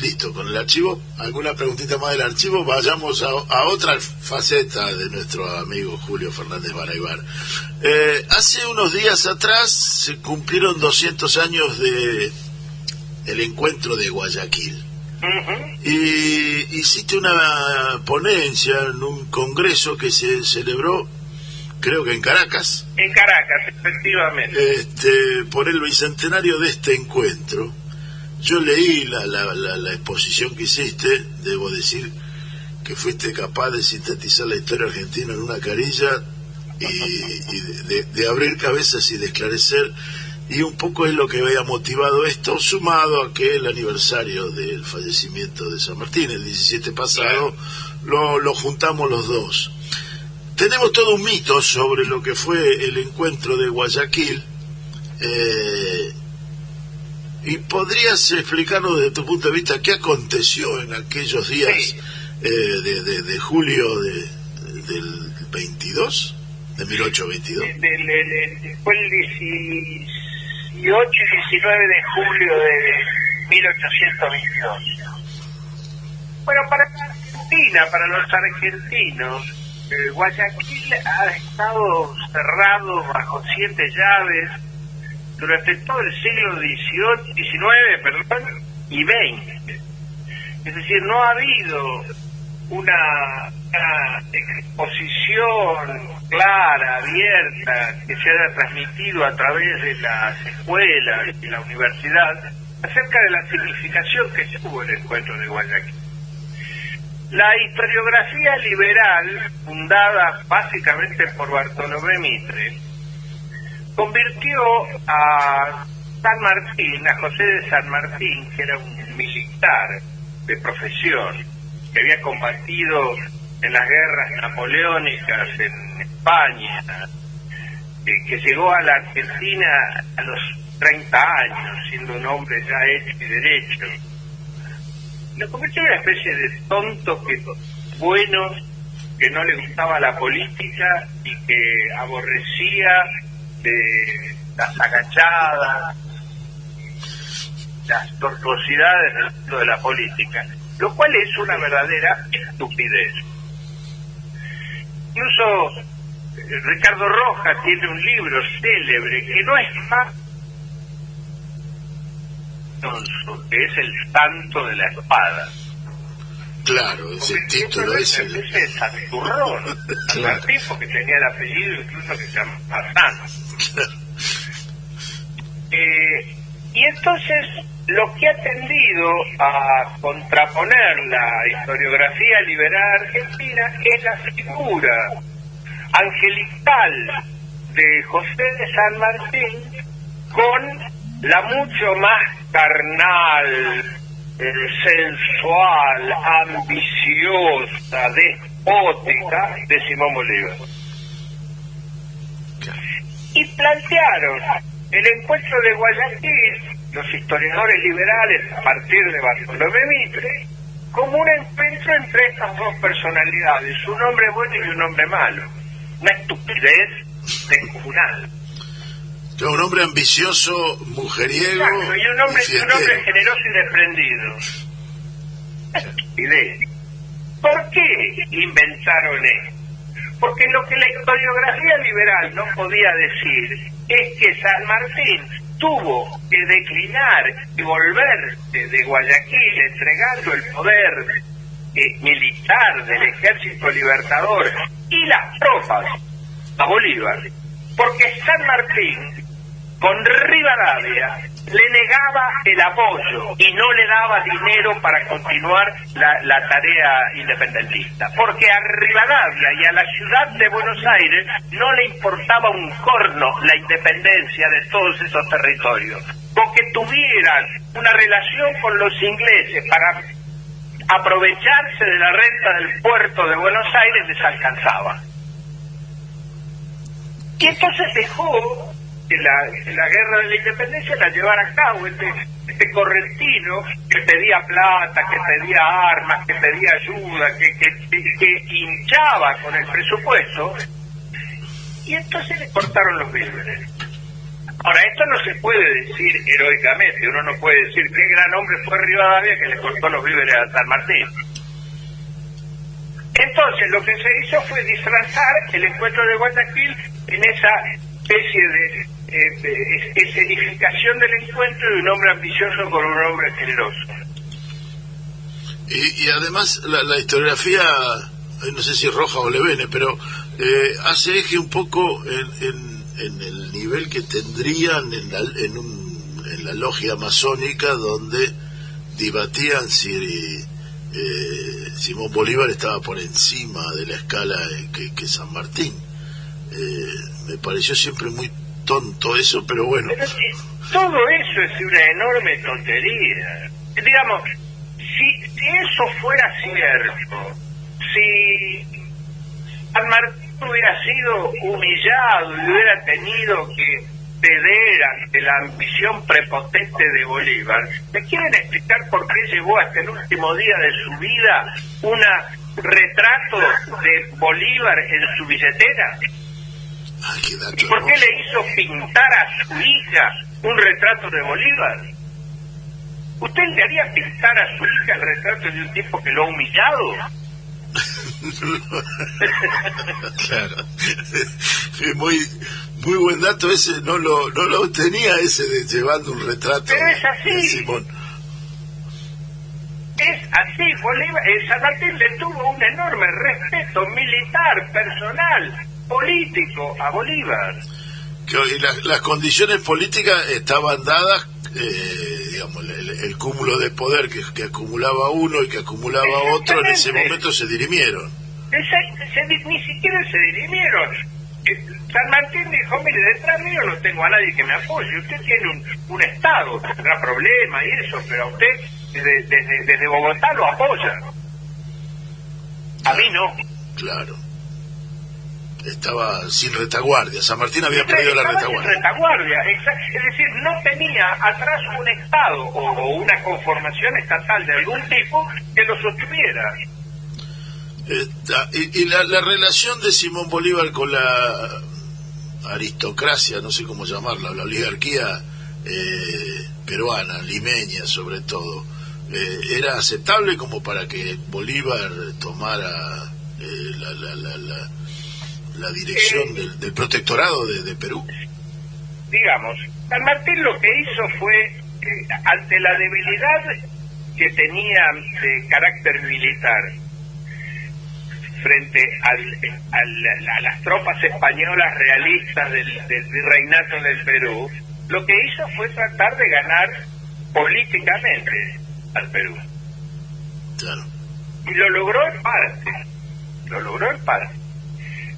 listo, 0.00 0.32
con 0.32 0.48
el 0.48 0.56
archivo, 0.56 1.00
alguna 1.18 1.54
preguntita 1.54 1.98
más 1.98 2.12
del 2.12 2.22
archivo, 2.22 2.64
vayamos 2.64 3.22
a, 3.22 3.32
otra 3.66 3.98
faceta 4.00 4.92
de 4.92 5.08
nuestro 5.10 5.48
amigo 5.58 5.96
Julio 5.98 6.32
Fernández 6.32 6.72
Baraybar. 6.72 7.20
Eh, 7.82 8.26
hace 8.30 8.66
unos 8.66 8.92
días 8.92 9.26
atrás 9.26 9.70
se 9.70 10.16
cumplieron 10.16 10.80
200 10.80 11.36
años 11.38 11.78
de 11.78 12.32
el 13.26 13.40
encuentro 13.40 13.96
de 13.96 14.08
Guayaquil. 14.10 14.84
Y 15.82 16.78
hiciste 16.78 17.16
una 17.16 18.02
ponencia 18.04 18.74
en 18.90 19.02
un 19.02 19.24
congreso 19.26 19.96
que 19.96 20.10
se 20.10 20.44
celebró, 20.44 21.08
creo 21.84 22.02
que 22.02 22.14
en 22.14 22.22
Caracas. 22.22 22.86
En 22.96 23.12
Caracas, 23.12 23.60
efectivamente. 23.68 24.72
Este, 24.72 25.44
por 25.50 25.68
el 25.68 25.80
bicentenario 25.80 26.58
de 26.58 26.70
este 26.70 26.94
encuentro. 26.94 27.70
Yo 28.40 28.58
leí 28.58 29.04
la, 29.04 29.26
la, 29.26 29.54
la, 29.54 29.92
exposición 29.92 30.54
que 30.54 30.64
hiciste, 30.64 31.08
debo 31.42 31.70
decir 31.70 32.10
que 32.82 32.96
fuiste 32.96 33.32
capaz 33.32 33.70
de 33.70 33.82
sintetizar 33.82 34.46
la 34.46 34.56
historia 34.56 34.86
argentina 34.86 35.32
en 35.32 35.40
una 35.40 35.58
carilla 35.58 36.22
y, 36.80 38.04
de, 38.12 38.28
abrir 38.28 38.56
cabezas 38.56 39.10
y 39.10 39.18
de 39.18 39.26
esclarecer, 39.26 39.92
y 40.48 40.60
un 40.62 40.76
poco 40.76 41.06
es 41.06 41.14
lo 41.14 41.26
que 41.26 41.40
había 41.40 41.62
motivado 41.62 42.26
esto, 42.26 42.58
sumado 42.58 43.22
a 43.22 43.32
que 43.32 43.56
el 43.56 43.66
aniversario 43.66 44.50
del 44.50 44.84
fallecimiento 44.84 45.70
de 45.70 45.80
San 45.80 45.98
Martín, 45.98 46.30
el 46.30 46.44
17 46.44 46.92
pasado, 46.92 47.54
lo, 48.04 48.38
lo 48.38 48.54
juntamos 48.54 49.10
los 49.10 49.26
dos. 49.26 49.70
Tenemos 50.56 50.92
todo 50.92 51.14
un 51.14 51.22
mito 51.22 51.60
sobre 51.60 52.04
lo 52.06 52.22
que 52.22 52.34
fue 52.34 52.58
el 52.84 52.98
encuentro 52.98 53.56
de 53.56 53.68
Guayaquil, 53.68 54.42
eh, 55.20 56.12
¿Y 57.46 57.58
podrías 57.58 58.32
explicarnos 58.32 58.96
desde 58.98 59.10
tu 59.10 59.26
punto 59.26 59.48
de 59.48 59.54
vista 59.54 59.82
qué 59.82 59.92
aconteció 59.92 60.80
en 60.80 60.94
aquellos 60.94 61.46
días 61.48 61.94
eh, 62.42 62.48
de, 62.48 63.22
de, 63.22 63.38
julio 63.38 64.00
de, 64.00 64.12
del 64.82 65.30
22, 65.50 66.36
de 66.78 66.84
1822? 66.86 67.64
fue 68.82 68.94
el 68.98 69.10
18 69.10 69.60
y 70.72 70.80
19 70.80 71.86
de 71.86 72.02
julio 72.14 72.58
de 72.58 72.70
1822. 73.50 74.78
Bueno, 76.46 76.60
para 76.70 76.84
Argentina, 76.84 77.82
para 77.90 78.06
los 78.06 78.24
argentinos, 78.32 79.63
Guayaquil 80.14 80.94
ha 80.94 81.26
estado 81.26 82.14
cerrado 82.32 83.04
bajo 83.12 83.42
siete 83.54 83.82
llaves 83.90 84.50
durante 85.38 85.74
todo 85.76 86.00
el 86.00 86.12
siglo 86.22 86.56
XVIII, 86.56 87.34
XIX 87.34 88.64
y 88.90 89.04
XX. 89.04 89.84
Es 90.64 90.74
decir, 90.74 91.02
no 91.02 91.22
ha 91.22 91.30
habido 91.30 92.04
una, 92.70 93.52
exposición 94.32 95.76
clara, 96.30 96.96
abierta, 96.98 97.94
que 98.06 98.14
se 98.16 98.30
haya 98.30 98.54
transmitido 98.54 99.24
a 99.24 99.36
través 99.36 99.82
de 99.82 99.94
las 99.96 100.46
escuelas 100.46 101.36
y 101.42 101.46
la 101.48 101.60
universidad 101.60 102.52
acerca 102.82 103.20
de 103.20 103.30
la 103.30 103.48
significación 103.48 104.32
que 104.32 104.58
tuvo 104.58 104.82
el 104.82 104.90
encuentro 104.90 105.36
de 105.38 105.48
Guayaquil. 105.48 105.94
La 107.34 107.50
historiografía 107.56 108.56
liberal, 108.58 109.52
fundada 109.64 110.40
básicamente 110.46 111.26
por 111.36 111.50
Bartolomé 111.50 112.16
Mitre, 112.20 112.78
convirtió 113.96 114.62
a 115.08 115.84
San 116.22 116.40
Martín, 116.40 117.08
a 117.08 117.14
José 117.16 117.42
de 117.42 117.68
San 117.68 117.88
Martín, 117.88 118.48
que 118.54 118.62
era 118.62 118.78
un 118.78 119.16
militar 119.16 120.00
de 120.46 120.56
profesión, 120.58 121.44
que 121.92 121.98
había 121.98 122.20
combatido 122.20 123.16
en 123.62 123.72
las 123.72 123.88
guerras 123.88 124.30
napoleónicas 124.40 125.48
en 125.58 126.02
España, 126.02 126.84
que 128.04 128.38
llegó 128.38 128.72
a 128.72 128.80
la 128.82 128.92
Argentina 128.92 130.04
a 130.18 130.22
los 130.22 130.78
30 130.78 131.18
años, 131.20 131.88
siendo 131.90 132.14
un 132.14 132.26
hombre 132.26 132.62
ya 132.62 132.76
hecho 132.94 133.24
y 133.24 133.28
derecho. 133.28 134.13
Lo 135.36 135.50
convirtió 135.50 135.82
en 135.82 135.88
una 135.88 135.96
especie 135.96 136.36
de 136.36 136.60
tonto 136.68 137.24
que 137.24 137.42
bueno, 137.98 138.50
que 139.18 139.30
no 139.30 139.44
le 139.44 139.66
gustaba 139.66 140.00
la 140.00 140.16
política 140.16 141.08
y 141.24 141.36
que 141.46 141.62
aborrecía 141.98 143.04
de 143.62 144.36
las 144.56 144.80
agachadas, 144.80 145.96
las 147.86 148.18
tortuosidades 148.18 149.46
de 149.46 149.66
la 149.66 149.78
política, 149.78 150.44
lo 150.78 150.94
cual 150.94 151.14
es 151.16 151.38
una 151.38 151.56
verdadera 151.56 152.26
estupidez. 152.30 153.14
Incluso 155.08 155.70
Ricardo 156.64 157.08
Rojas 157.08 157.56
tiene 157.64 157.88
un 157.88 158.00
libro 158.00 158.40
célebre 158.60 159.24
que 159.24 159.42
no 159.44 159.56
es 159.56 159.90
más 159.90 160.23
que 163.50 163.56
es 163.64 163.78
el 163.78 163.92
santo 164.12 164.66
de 164.66 164.76
la 164.76 164.88
espada. 164.90 165.48
Claro, 166.64 167.12
ese 167.12 167.34
Porque 167.34 167.58
título 167.58 167.98
es 167.98 168.18
el... 168.20 168.36
ese 168.36 168.62
es 168.64 168.72
Santurrón, 168.74 169.62
Claro. 170.14 170.40
un 170.40 170.46
tipo 170.46 170.78
que 170.78 170.86
tenía 170.86 171.16
el 171.16 171.24
apellido 171.34 171.74
incluso 171.82 172.16
que 172.16 172.24
se 172.26 172.32
llama 172.38 172.52
San. 172.94 173.14
Eh, 175.70 176.36
y 176.72 176.84
entonces 176.84 177.46
lo 177.86 178.14
que 178.14 178.28
ha 178.28 178.34
tendido 178.42 179.10
a 179.38 179.96
contraponer 180.00 180.96
la 181.08 181.30
historiografía 181.58 182.40
liberal 182.46 183.00
argentina 183.02 183.62
es 183.84 184.02
la 184.04 184.16
figura 184.32 184.96
angelical 185.92 187.24
de 187.74 188.02
José 188.04 188.42
de 188.42 188.72
San 188.74 188.98
Martín 188.98 189.84
con 190.32 190.93
la 191.24 191.40
mucho 191.42 191.94
más 191.96 192.22
carnal, 192.52 193.82
eh, 194.38 194.52
sensual, 194.84 196.14
ambiciosa, 196.46 198.10
despótica 198.10 199.56
de 199.66 199.80
Simón 199.88 200.14
Bolívar. 200.14 200.56
Y 203.34 203.44
plantearon 203.56 204.40
el 204.90 205.06
encuentro 205.06 205.60
de 205.62 205.74
Guayaquil, 205.74 206.78
los 206.92 207.14
historiadores 207.14 207.82
liberales 207.82 208.52
a 208.52 208.62
partir 208.62 209.04
de 209.10 209.20
Bartolomé 209.20 209.86
Mitre, 209.88 210.46
como 210.92 211.16
un 211.16 211.28
encuentro 211.28 211.94
entre 211.94 212.26
estas 212.28 212.56
dos 212.56 212.74
personalidades, 212.80 213.88
un 213.88 214.02
hombre 214.02 214.30
bueno 214.30 214.54
y 214.56 214.68
un 214.68 214.82
hombre 214.82 215.06
malo. 215.06 215.42
Una 216.00 216.10
estupidez 216.10 216.90
descomunal. 217.48 218.33
Un 219.42 219.60
hombre 219.60 219.82
ambicioso, 219.82 220.78
mujeriego 220.86 221.64
Exacto, 221.64 221.96
y 221.96 222.06
un 222.06 222.20
hombre, 222.20 222.42
y 222.48 222.56
un 222.56 222.72
hombre 222.72 223.02
generoso 223.04 223.40
y 223.44 223.52
desprendido. 223.52 224.36
Estupidez. 225.74 226.60
¿Por 227.40 227.70
qué 227.70 228.26
inventaron 228.30 229.26
esto? 229.26 229.54
Porque 230.20 230.44
lo 230.50 230.64
que 230.66 230.76
la 230.76 230.88
historiografía 230.88 231.78
liberal 231.78 232.34
no 232.34 232.44
podía 232.54 232.90
decir 232.94 233.72
es 233.88 234.18
que 234.18 234.34
San 234.40 234.66
Martín 234.66 235.20
tuvo 235.58 236.20
que 236.30 236.38
declinar 236.46 237.24
y 237.56 237.62
volverse 237.62 238.68
de 238.68 238.82
Guayaquil 238.84 239.60
entregando 239.68 240.34
el 240.34 240.42
poder 240.54 241.06
eh, 241.74 241.98
militar 242.00 242.86
del 242.86 243.02
ejército 243.02 243.68
libertador 243.70 244.50
y 244.88 245.06
las 245.06 245.38
tropas 245.38 245.86
a 246.56 246.66
Bolívar, 246.66 247.18
porque 247.76 248.04
San 248.24 248.46
Martín 248.46 249.23
con 249.84 250.02
Rivadavia 250.02 251.08
le 251.52 251.68
negaba 251.68 252.32
el 252.46 252.58
apoyo 252.58 253.36
y 253.36 253.52
no 253.52 253.70
le 253.74 253.86
daba 253.86 254.24
dinero 254.24 254.80
para 254.80 254.98
continuar 255.04 255.74
la, 255.94 256.48
tarea 256.48 256.90
independentista. 257.16 258.08
Porque 258.16 258.50
a 258.50 258.60
Rivadavia 258.80 259.48
y 259.60 259.64
a 259.66 259.72
la 259.72 259.84
ciudad 259.92 260.38
de 260.38 260.48
Buenos 260.48 260.78
Aires 260.86 261.26
no 261.50 261.70
le 261.74 261.84
importaba 261.84 262.48
un 262.48 262.70
corno 262.80 263.26
la 263.42 263.56
independencia 263.58 264.48
de 264.48 264.64
todos 264.70 265.02
esos 265.02 265.28
territorios. 265.28 266.02
Porque 266.34 266.62
tuvieran 266.72 267.44
una 267.74 267.92
relación 267.92 268.54
con 268.62 268.78
los 268.78 269.02
ingleses 269.02 269.64
para 269.68 270.00
aprovecharse 270.98 271.84
de 271.84 271.98
la 271.98 272.10
renta 272.10 272.52
del 272.54 272.80
puerto 272.80 273.28
de 273.28 273.36
Buenos 273.36 273.66
Aires 273.74 274.08
les 274.08 274.20
alcanzaba. 274.22 274.98
Y 277.38 277.48
entonces 277.48 277.94
dejó 277.94 278.73
que 279.08 279.16
la, 279.18 279.86
guerra 279.88 280.18
de 280.22 280.28
la 280.28 280.36
independencia 280.36 280.96
la 280.96 281.08
llevara 281.10 281.42
a 281.48 281.54
cabo 281.54 281.86
este, 281.86 282.06
este 282.48 282.70
correntino 282.72 283.62
que 283.90 284.00
pedía 284.00 284.40
plata, 284.46 285.02
que 285.10 285.16
pedía 285.40 285.58
armas, 285.60 286.26
que 286.26 286.34
pedía 286.34 286.70
ayuda, 286.80 287.26
que, 287.38 287.52
que, 287.58 287.66
que- 287.90 288.16
que 288.18 288.56
hinchaba 288.56 289.36
con 289.42 289.54
el 289.54 289.66
presupuesto, 289.66 290.54
y 291.86 291.94
entonces 291.94 292.40
le 292.40 292.48
cortaron 292.50 292.98
los 292.98 293.12
víveres. 293.12 293.68
Ahora, 294.64 294.80
esto 294.80 295.04
no 295.04 295.18
se 295.24 295.34
puede 295.40 295.74
decir 295.82 296.16
heroicamente, 296.26 297.06
uno 297.08 297.22
no 297.24 297.34
puede 297.40 297.56
decir 297.66 297.84
qué 297.94 298.02
gran 298.08 298.34
hombre 298.34 298.56
fue 298.64 298.78
Rivadavia 298.86 299.36
que 299.38 299.48
le 299.50 299.56
cortó 299.58 299.88
los 299.90 300.02
víveres 300.04 300.34
a 300.34 300.50
San 300.52 300.66
Martín. 300.68 301.06
Entonces, 303.14 303.68
lo 303.70 303.84
que 303.84 303.94
se 303.94 304.08
hizo 304.22 304.40
fue 304.42 304.64
disfrazar 304.64 305.34
el 305.52 305.64
encuentro 305.64 306.04
de 306.06 306.16
Guayaquil 306.16 306.76
en 307.08 307.24
esa 307.24 307.48
especie 308.02 308.48
de, 308.48 308.86
eh, 309.14 309.92
escenificación 309.94 310.98
del 310.98 311.10
encuentro 311.28 311.68
de 311.74 311.80
un 311.82 311.88
hombre 311.88 312.10
ambicioso 312.12 312.70
con 312.70 312.84
un 312.84 313.04
hombre 313.06 313.32
generoso. 313.34 313.86
Y, 315.68 316.04
y 316.04 316.08
además 316.10 316.60
la, 316.66 316.82
la 316.82 316.98
historiografía, 316.98 317.62
eh, 318.46 318.52
no 318.52 318.60
sé 318.62 318.74
si 318.74 318.88
Roja 318.88 319.18
o 319.20 319.30
Levene, 319.30 319.66
pero 319.68 319.98
eh, 320.38 320.74
hace 320.84 321.18
eje 321.18 321.38
un 321.38 321.48
poco 321.48 322.04
en, 322.04 322.48
en- 322.48 322.74
en 322.96 323.20
el 323.22 323.52
nivel 323.52 323.88
que 323.88 324.02
tendrían 324.02 324.92
en 324.92 325.10
la, 325.10 325.18
en, 325.18 325.58
un- 325.58 326.22
en 326.32 326.44
la 326.44 326.54
logia 326.54 326.94
masónica 326.96 327.72
donde 327.72 328.32
debatían 328.98 329.68
si 329.68 329.90
eh, 329.92 331.68
Simón 331.76 332.12
Bolívar 332.12 332.48
estaba 332.50 332.80
por 332.80 333.00
encima 333.00 333.62
de 333.74 333.86
la 333.86 333.96
escala 333.96 334.36
eh, 334.58 334.68
que, 334.72 334.94
que 334.94 335.08
San 335.08 335.32
Martín. 335.32 335.74
Eh, 336.52 336.86
me 337.26 337.36
pareció 337.38 337.74
siempre 337.74 338.10
muy 338.10 338.30
tonto 338.64 339.16
eso, 339.16 339.44
pero 339.46 339.66
bueno. 339.66 339.90
Todo 340.72 341.08
eso 341.08 341.42
es 341.42 341.60
una 341.60 341.84
enorme 341.86 342.38
tontería. 342.38 343.50
Digamos, 343.74 344.22
si, 344.78 345.28
si 345.28 345.48
eso 345.48 345.86
fuera 346.00 346.32
cierto, 346.42 347.36
si 347.92 348.84
San 349.72 349.88
Martín 349.88 350.30
hubiera 350.40 350.82
sido 350.82 351.30
humillado 351.42 352.36
y 352.36 352.50
hubiera 352.50 352.84
tenido 352.84 353.48
que 353.48 353.94
ceder 354.20 354.84
ante 354.84 355.20
la 355.20 355.32
ambición 355.42 356.06
prepotente 356.06 356.84
de 356.92 357.04
Bolívar, 357.04 357.60
¿me 357.92 358.02
quieren 358.04 358.34
explicar 358.34 358.78
por 358.90 359.06
qué 359.06 359.34
llevó 359.34 359.58
hasta 359.58 359.80
el 359.80 359.90
último 359.90 360.34
día 360.34 360.56
de 360.58 360.70
su 360.84 360.98
vida 360.98 361.54
un 361.82 362.00
retrato 362.56 363.40
de 363.82 364.16
Bolívar 364.16 364.78
en 364.78 365.02
su 365.18 365.26
billetera? 365.26 365.98
¿Y 367.56 367.64
por 367.66 367.84
qué 367.86 367.96
le 367.96 368.06
hizo 368.20 368.44
pintar 368.56 369.12
a 369.12 369.44
su 369.46 369.54
hija 369.60 370.10
un 370.42 370.56
retrato 370.56 371.10
de 371.10 371.22
Bolívar? 371.22 371.80
¿Usted 373.20 373.42
le 373.54 373.62
haría 373.62 373.92
pintar 373.94 374.36
a 374.38 374.58
su 374.58 374.64
hija 374.64 374.94
el 374.94 375.00
retrato 375.00 375.50
de 375.50 375.62
un 375.62 375.72
tipo 375.72 376.02
que 376.02 376.10
lo 376.12 376.24
ha 376.24 376.28
humillado? 376.28 376.96
Claro. 380.28 380.56
Muy 381.96 382.18
muy 382.84 382.96
buen 382.96 383.20
dato 383.20 383.50
ese 383.50 383.80
no 383.82 383.98
lo 383.98 384.30
no 384.30 384.44
lo 384.44 384.70
tenía 384.70 385.16
ese 385.16 385.42
de 385.48 385.64
llevando 385.66 386.12
un 386.12 386.26
retrato 386.26 386.64
Pero 386.68 386.86
es 386.88 387.04
así. 387.04 387.30
de 387.30 387.42
Simón 387.42 387.86
Es 389.98 390.22
así, 390.32 390.82
Bolívar, 390.82 391.22
eh, 391.28 391.48
San 391.48 391.60
Martín 391.62 391.98
le 391.98 392.06
tuvo 392.18 392.50
un 392.50 392.62
enorme 392.62 393.06
respeto 393.06 393.80
militar, 393.90 394.72
personal, 394.72 395.66
político 395.88 396.76
a 396.80 396.90
Bolívar. 396.90 397.54
que 398.26 398.36
hoy 398.36 398.58
las, 398.58 398.84
las 398.84 399.00
condiciones 399.00 399.60
políticas 399.60 400.30
estaban 400.30 400.82
dadas 400.84 401.26
eh, 401.54 402.28
digamos 402.32 402.64
el, 402.64 402.90
el 402.90 403.16
cúmulo 403.18 403.58
de 403.58 403.70
poder 403.70 404.08
que, 404.08 404.20
que 404.34 404.44
acumulaba 404.44 405.10
uno 405.10 405.42
y 405.42 405.48
que 405.48 405.58
acumulaba 405.58 406.34
otro 406.34 406.60
en 406.60 406.66
ese 406.66 406.92
momento 406.92 407.32
se 407.32 407.46
dirimieron 407.46 408.24
se 409.14 409.24
ni 409.26 409.62
siquiera 409.62 409.98
se 410.10 410.18
dirimieron. 410.18 410.94
Eh, 411.46 411.66
San 411.92 412.10
Martín 412.10 412.50
dijo, 412.50 412.82
mire, 412.82 412.98
detrás 413.14 413.40
mío 413.40 413.60
no 413.66 413.76
tengo 413.78 414.04
a 414.04 414.10
nadie 414.10 414.34
que 414.34 414.44
me 414.44 414.54
apoye. 414.54 414.98
Usted 414.98 415.20
tiene 415.20 415.50
un, 415.50 415.94
un 415.94 416.02
Estado, 416.02 416.60
tendrá 416.60 417.00
problemas 417.00 417.62
y 417.64 417.86
eso, 417.86 417.98
pero 418.08 418.24
a 418.24 418.26
usted 418.26 418.46
desde, 418.92 419.22
desde, 419.22 419.64
desde 419.64 419.88
Bogotá 419.88 420.32
lo 420.34 420.46
apoya. 420.46 420.92
A 422.84 422.94
mí 422.94 423.04
no. 423.12 423.36
claro 423.76 424.23
estaba 425.66 426.28
sin 426.30 426.52
retaguardia 426.52 427.22
San 427.22 427.38
Martín 427.38 427.64
había 427.64 427.84
perdido 427.86 428.14
la 428.14 428.22
Estaba 428.22 428.40
sin 428.40 428.48
retaguardia 428.48 428.74
retaguardia, 428.76 429.38
es 429.96 430.02
decir, 430.10 430.26
no 430.42 430.50
tenía 430.62 431.06
atrás 431.20 431.60
un 431.80 431.88
Estado 431.88 432.42
o, 432.44 432.70
o 432.72 432.96
una 432.96 433.22
conformación 433.22 433.96
estatal 434.02 434.46
de 434.46 434.52
algún 434.58 434.80
tipo 434.88 435.26
que 435.54 435.64
lo 435.64 435.74
sostuviera. 435.80 436.42
Esta- 437.86 438.48
y, 438.52 438.80
y 438.82 438.84
la, 438.86 439.04
la 439.04 439.20
relación 439.20 439.80
de 439.80 439.92
Simón 439.92 440.28
Bolívar 440.30 440.70
con 440.72 440.90
la 440.90 441.60
aristocracia, 442.50 443.40
no 443.40 443.50
sé 443.50 443.64
cómo 443.64 443.84
llamarla, 443.84 444.30
la 444.32 444.42
oligarquía 444.42 445.22
eh, 445.64 446.48
peruana, 446.66 447.18
limeña 447.22 447.86
sobre 447.86 448.20
todo, 448.22 448.64
eh, 449.12 449.40
era 449.56 449.76
aceptable 449.78 450.36
como 450.36 450.62
para 450.62 450.86
que 450.88 451.16
Bolívar 451.28 451.90
tomara 452.20 452.70
eh, 453.40 453.46
la, 453.78 453.90
la, 453.92 454.14
la, 454.36 454.70
la, 455.56 455.70
dirección 455.72 456.34
del, 456.34 456.58
del, 456.60 456.72
protectorado 456.72 457.46
de, 457.46 457.62
de, 457.62 457.74
Perú? 457.76 458.04
Digamos, 459.10 459.56
San 459.88 460.02
Martín 460.02 460.42
lo 460.42 460.58
que 460.60 460.68
hizo 460.68 461.18
fue, 461.18 461.44
eh, 461.44 462.08
ante 462.24 462.60
la 462.60 462.76
debilidad 462.76 463.64
que 464.16 464.30
tenía 464.30 464.82
de 465.22 465.48
carácter 465.48 466.02
militar, 466.02 466.62
frente 468.42 468.80
al, 469.00 469.20
al, 469.72 470.28
a 470.28 470.40
las 470.42 470.62
tropas 470.62 471.02
españolas 471.02 471.78
realistas 471.78 472.52
del, 472.52 472.66
del 472.88 473.04
virreinato 473.04 473.82
del 473.82 474.04
Perú, 474.04 474.50
lo 474.88 475.06
que 475.06 475.14
hizo 475.14 475.48
fue 475.56 475.68
tratar 475.70 476.14
de 476.16 476.28
ganar 476.28 476.68
políticamente 477.32 478.60
al 478.94 479.10
Perú. 479.10 479.36
Claro. 480.58 480.84
Y 481.46 481.54
lo 481.54 481.70
logró 481.70 482.06
en 482.06 482.22
parte, 482.22 482.70
lo 483.46 483.60
logró 483.60 483.90
en 483.90 484.04
parte. 484.04 484.43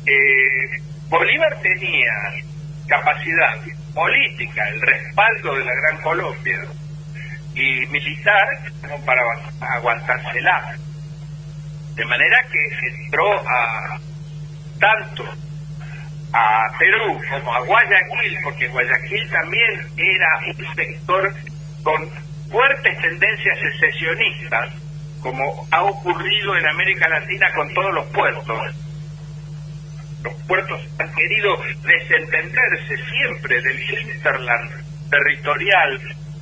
Eh, 0.07 0.81
Bolívar 1.09 1.61
tenía 1.63 2.13
capacidad 2.87 3.61
política, 3.93 4.69
el 4.69 4.81
respaldo 4.81 5.57
de 5.57 5.65
la 5.65 5.73
Gran 5.75 6.03
Colombia 6.03 6.61
y 7.55 7.87
militar 7.87 8.47
como 8.81 9.05
para 9.05 9.23
aguantársela. 9.61 10.77
De 11.95 12.05
manera 12.05 12.37
que 12.53 12.89
entró 12.89 13.33
a 13.49 13.99
tanto 14.79 15.25
a 16.33 16.79
Perú 16.79 17.19
como 17.31 17.55
a 17.55 17.61
Guayaquil, 17.61 18.39
porque 18.45 18.69
Guayaquil 18.69 19.31
también 19.31 19.89
era 19.97 20.29
un 20.47 20.75
sector 20.75 21.35
con 21.83 22.11
fuertes 22.51 23.01
tendencias 23.01 23.59
secesionistas, 23.59 24.75
como 25.21 25.67
ha 25.71 25.83
ocurrido 25.83 26.57
en 26.57 26.69
América 26.69 27.09
Latina 27.09 27.47
con 27.55 27.73
todos 27.75 27.95
los 27.95 28.07
puertos. 28.09 28.86
Los 30.27 30.35
puertos 30.43 30.81
han 30.99 31.15
querido 31.15 31.57
desentenderse 31.85 32.97
siempre 32.97 33.63
del 33.63 33.81
hinterland 33.81 34.71
territorial 35.09 36.01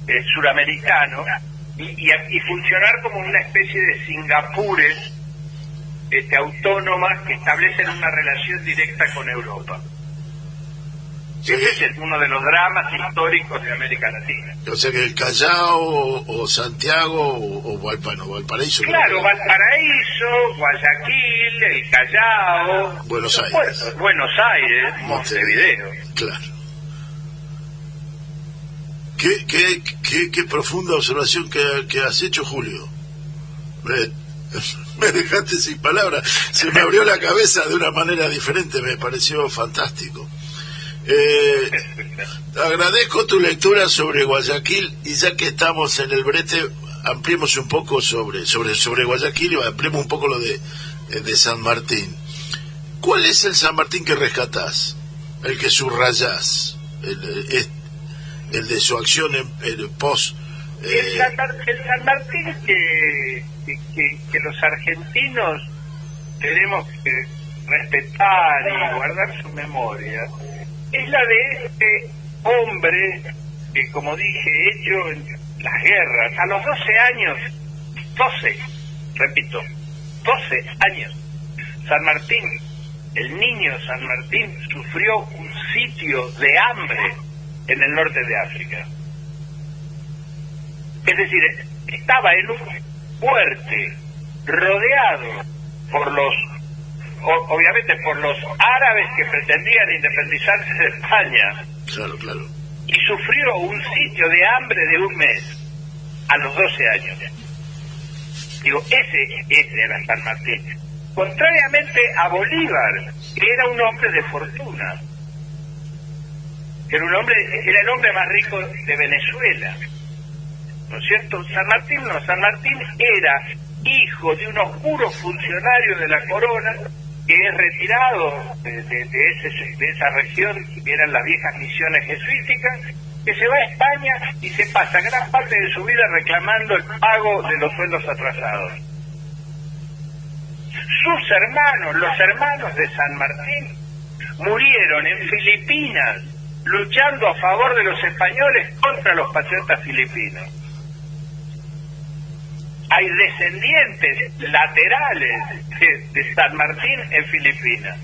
eh, 0.08 0.22
suramericano 0.34 1.22
y, 1.76 1.82
y, 1.82 2.40
funcionar 2.40 3.02
como 3.02 3.18
una 3.18 3.40
especie 3.40 3.78
de 3.78 4.06
Singapures 4.06 5.12
este, 6.10 6.36
autónomas 6.36 7.20
que 7.26 7.34
establecen 7.34 7.90
una 7.90 8.10
relación 8.10 8.64
directa 8.64 9.04
con 9.12 9.28
Europa. 9.28 9.78
Ese 11.52 11.86
es 11.86 11.98
uno 11.98 12.18
de 12.18 12.28
los 12.28 12.42
dramas 12.42 12.92
históricos 12.92 13.62
de 13.62 13.72
América 13.72 14.10
Latina. 14.10 14.54
O 14.72 14.76
sea 14.76 14.90
que 14.90 15.04
el 15.04 15.14
Callao 15.14 16.24
o, 16.26 16.48
Santiago 16.48 17.20
o, 17.20 17.74
o 17.74 17.78
Valparaíso. 17.78 18.82
Claro, 18.82 19.22
Valparaíso, 19.22 20.56
Guayaquil, 20.56 21.62
el 21.70 21.90
Callao. 21.90 23.04
Buenos 23.04 23.38
Aires. 23.38 23.94
Buenos 23.98 24.30
Aires, 24.52 24.94
Montevideo. 25.02 25.90
Claro. 26.14 26.44
Qué, 29.18 29.46
qué, 29.46 29.82
qué, 30.02 30.30
qué 30.30 30.44
profunda 30.44 30.94
observación 30.94 31.48
que, 31.50 31.86
que 31.88 32.00
has 32.00 32.22
hecho, 32.22 32.44
Julio. 32.44 32.88
Me, 33.84 33.94
me 34.98 35.12
dejaste 35.12 35.56
sin 35.56 35.78
palabras. 35.78 36.26
Se 36.52 36.70
me 36.70 36.80
abrió 36.80 37.04
la 37.04 37.18
cabeza 37.18 37.66
de 37.66 37.74
una 37.74 37.90
manera 37.90 38.28
diferente, 38.28 38.80
me 38.80 38.96
pareció 38.96 39.48
fantástico. 39.50 40.28
Eh, 41.06 41.70
agradezco 42.64 43.26
tu 43.26 43.38
lectura 43.38 43.88
sobre 43.88 44.24
Guayaquil 44.24 44.96
y 45.04 45.14
ya 45.14 45.36
que 45.36 45.48
estamos 45.48 45.98
en 45.98 46.10
el 46.12 46.24
brete, 46.24 46.58
ampliemos 47.04 47.56
un 47.58 47.68
poco 47.68 48.00
sobre, 48.00 48.46
sobre, 48.46 48.74
sobre 48.74 49.04
Guayaquil 49.04 49.52
y 49.52 49.62
ampliemos 49.62 50.02
un 50.02 50.08
poco 50.08 50.28
lo 50.28 50.38
de, 50.38 50.58
de 51.20 51.36
San 51.36 51.60
Martín. 51.60 52.16
¿Cuál 53.00 53.26
es 53.26 53.44
el 53.44 53.54
San 53.54 53.74
Martín 53.74 54.04
que 54.04 54.14
rescatás? 54.14 54.96
El 55.42 55.58
que 55.58 55.68
subrayás, 55.68 56.78
el, 57.02 57.68
el 58.52 58.68
de 58.68 58.80
su 58.80 58.96
acción 58.96 59.34
en. 59.34 59.46
Eh... 59.62 59.76
El, 60.82 61.18
San, 61.18 61.32
el, 61.66 61.84
San, 61.84 62.04
Martín 62.04 62.54
que, 62.66 63.44
que 63.64 64.38
los 64.42 64.62
argentinos 64.62 65.62
tenemos 66.40 66.86
que 67.02 67.10
respetar 67.66 68.62
y 68.68 68.94
guardar 68.94 69.42
su 69.42 69.48
memoria 69.50 70.20
es 70.94 71.08
la 71.08 71.20
de 71.26 71.66
este 71.66 72.10
hombre 72.44 73.22
que, 73.72 73.90
como 73.90 74.16
dije, 74.16 74.70
hecho 74.70 75.10
en 75.10 75.26
las 75.62 75.82
guerras, 75.82 76.38
a 76.38 76.46
los 76.46 76.64
12 76.64 76.98
años, 77.12 77.38
12, 78.16 78.58
repito, 79.14 79.60
12 80.22 80.64
años, 80.90 81.16
San 81.88 82.04
Martín, 82.04 82.44
el 83.14 83.36
niño 83.36 83.72
San 83.86 84.06
Martín, 84.06 84.56
sufrió 84.72 85.18
un 85.18 85.50
sitio 85.72 86.28
de 86.32 86.58
hambre 86.70 87.14
en 87.66 87.82
el 87.82 87.90
norte 87.92 88.20
de 88.24 88.38
África. 88.46 88.86
Es 91.06 91.16
decir, 91.16 91.42
estaba 91.88 92.32
en 92.32 92.50
un 92.50 93.18
fuerte, 93.20 93.96
rodeado 94.46 95.44
por 95.90 96.12
los 96.12 96.53
obviamente 97.24 97.94
por 98.04 98.16
los 98.18 98.36
árabes 98.58 99.06
que 99.16 99.24
pretendían 99.24 99.90
independizarse 99.96 100.74
de 100.74 100.86
España. 100.88 101.64
Claro, 101.86 102.16
claro. 102.18 102.46
Y 102.86 102.94
sufrió 103.06 103.56
un 103.56 103.82
sitio 103.94 104.28
de 104.28 104.46
hambre 104.46 104.86
de 104.86 104.98
un 104.98 105.16
mes 105.16 105.64
a 106.28 106.36
los 106.38 106.54
12 106.54 106.88
años. 106.90 107.18
Digo, 108.62 108.80
ese, 108.86 109.22
ese 109.48 109.82
era 109.82 110.04
San 110.06 110.24
Martín. 110.24 110.62
Contrariamente 111.14 112.00
a 112.18 112.28
Bolívar, 112.28 113.12
que 113.34 113.46
era 113.52 113.68
un 113.68 113.80
hombre 113.80 114.10
de 114.10 114.22
fortuna, 114.24 114.94
era 116.90 117.04
un 117.04 117.14
hombre, 117.14 117.34
era 117.64 117.80
el 117.80 117.88
hombre 117.88 118.12
más 118.12 118.28
rico 118.28 118.58
de 118.58 118.96
Venezuela. 118.96 119.76
¿No 120.90 120.98
es 120.98 121.04
cierto? 121.08 121.42
San 121.44 121.66
Martín 121.66 122.02
no, 122.02 122.20
San 122.24 122.38
Martín 122.40 122.78
era 122.98 123.34
hijo 123.84 124.34
de 124.36 124.46
un 124.46 124.58
oscuro 124.58 125.10
funcionario 125.10 125.98
de 125.98 126.08
la 126.08 126.26
corona 126.26 126.76
que 127.26 127.34
es 127.34 127.54
retirado 127.56 128.54
de, 128.62 128.78
ese, 128.78 129.76
de 129.78 129.88
esa 129.88 130.10
región, 130.10 130.56
que 130.84 130.92
eran 130.92 131.12
las 131.12 131.24
viejas 131.24 131.56
misiones 131.58 132.04
jesuíticas, 132.04 132.80
que 133.24 133.34
se 133.34 133.48
va 133.48 133.56
a 133.56 133.64
España 133.64 134.14
y 134.42 134.48
se 134.50 134.66
pasa 134.66 135.00
gran 135.00 135.30
parte 135.30 135.58
de 135.58 135.72
su 135.72 135.82
vida 135.84 136.02
reclamando 136.12 136.76
el 136.76 136.84
pago 137.00 137.42
de 137.42 137.58
los 137.58 137.72
sueldos 137.72 138.04
atrasados. 138.06 138.72
Sus 140.72 141.30
hermanos, 141.30 141.96
los 141.96 142.20
hermanos 142.20 142.74
de 142.74 142.86
San 142.88 143.16
Martín, 143.16 143.78
murieron 144.38 145.06
en 145.06 145.28
Filipinas 145.28 146.22
luchando 146.64 147.28
a 147.28 147.34
favor 147.40 147.74
de 147.76 147.84
los 147.84 148.04
españoles 148.04 148.78
contra 148.80 149.14
los 149.14 149.32
patriotas 149.32 149.80
filipinos. 149.82 150.63
Hay 152.96 153.08
descendientes 153.08 154.38
laterales 154.38 155.68
de, 156.12 156.34
San 156.34 156.56
Martín 156.56 157.00
en 157.10 157.24
Filipinas. 157.24 157.98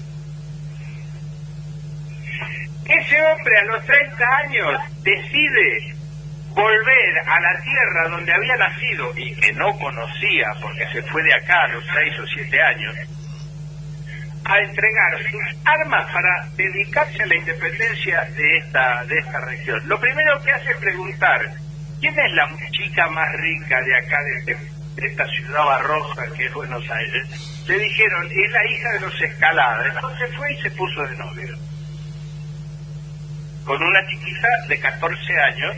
Ese 2.87 3.23
hombre 3.23 3.59
a 3.59 3.65
los 3.67 3.87
30 3.87 4.37
años 4.45 4.81
decide 5.05 5.95
volver 6.49 7.19
a 7.25 7.41
la 7.41 7.61
tierra 7.63 8.09
donde 8.09 8.35
había 8.35 8.57
nacido 8.57 9.13
y 9.17 9.33
que 9.37 9.53
no 9.53 9.73
conocía 9.79 10.49
porque 10.61 10.85
se 10.93 11.03
fue 11.05 11.23
de 11.23 11.35
acá 11.35 11.63
a 11.63 11.69
los 11.69 11.85
6 11.87 12.19
o 12.19 12.27
7 12.27 12.61
años, 12.61 12.97
a 14.45 14.59
entregar 14.59 15.23
sus 15.31 15.67
armas 15.67 16.13
para 16.13 16.49
dedicarse 16.57 17.23
a 17.23 17.27
la 17.27 17.37
independencia 17.37 18.25
de 18.37 18.57
esta, 18.59 19.05
de 19.05 19.19
esta 19.21 19.41
región. 19.43 19.81
Lo 19.87 20.01
primero 20.01 20.43
que 20.43 20.51
hace 20.51 20.73
es 20.73 20.77
preguntar, 20.79 21.41
¿quién 22.01 22.19
es 22.19 22.33
la 22.33 22.49
chica 22.73 23.09
más 23.11 23.33
rica 23.35 23.81
de 23.83 23.97
acá, 23.97 24.19
de, 24.47 24.80
de 24.97 25.07
esta 25.07 25.27
ciudad 25.27 25.65
barrosa 25.65 26.23
que 26.37 26.47
es 26.47 26.53
Buenos 26.53 26.85
Aires? 26.91 27.63
Le 27.67 27.79
dijeron, 27.79 28.27
es 28.31 28.51
la 28.53 28.67
hija 28.71 28.93
de 28.93 29.01
los 29.01 29.21
Escaladas. 29.23 29.95
Entonces 29.95 30.37
fue 30.37 30.53
y 30.53 30.63
se 30.63 30.71
puso 30.73 31.03
de 31.03 31.17
novio. 31.17 31.57
Con 33.65 33.83
una 33.83 34.01
chiquita 34.09 34.49
de 34.69 34.81
14 34.81 35.17
años 35.39 35.77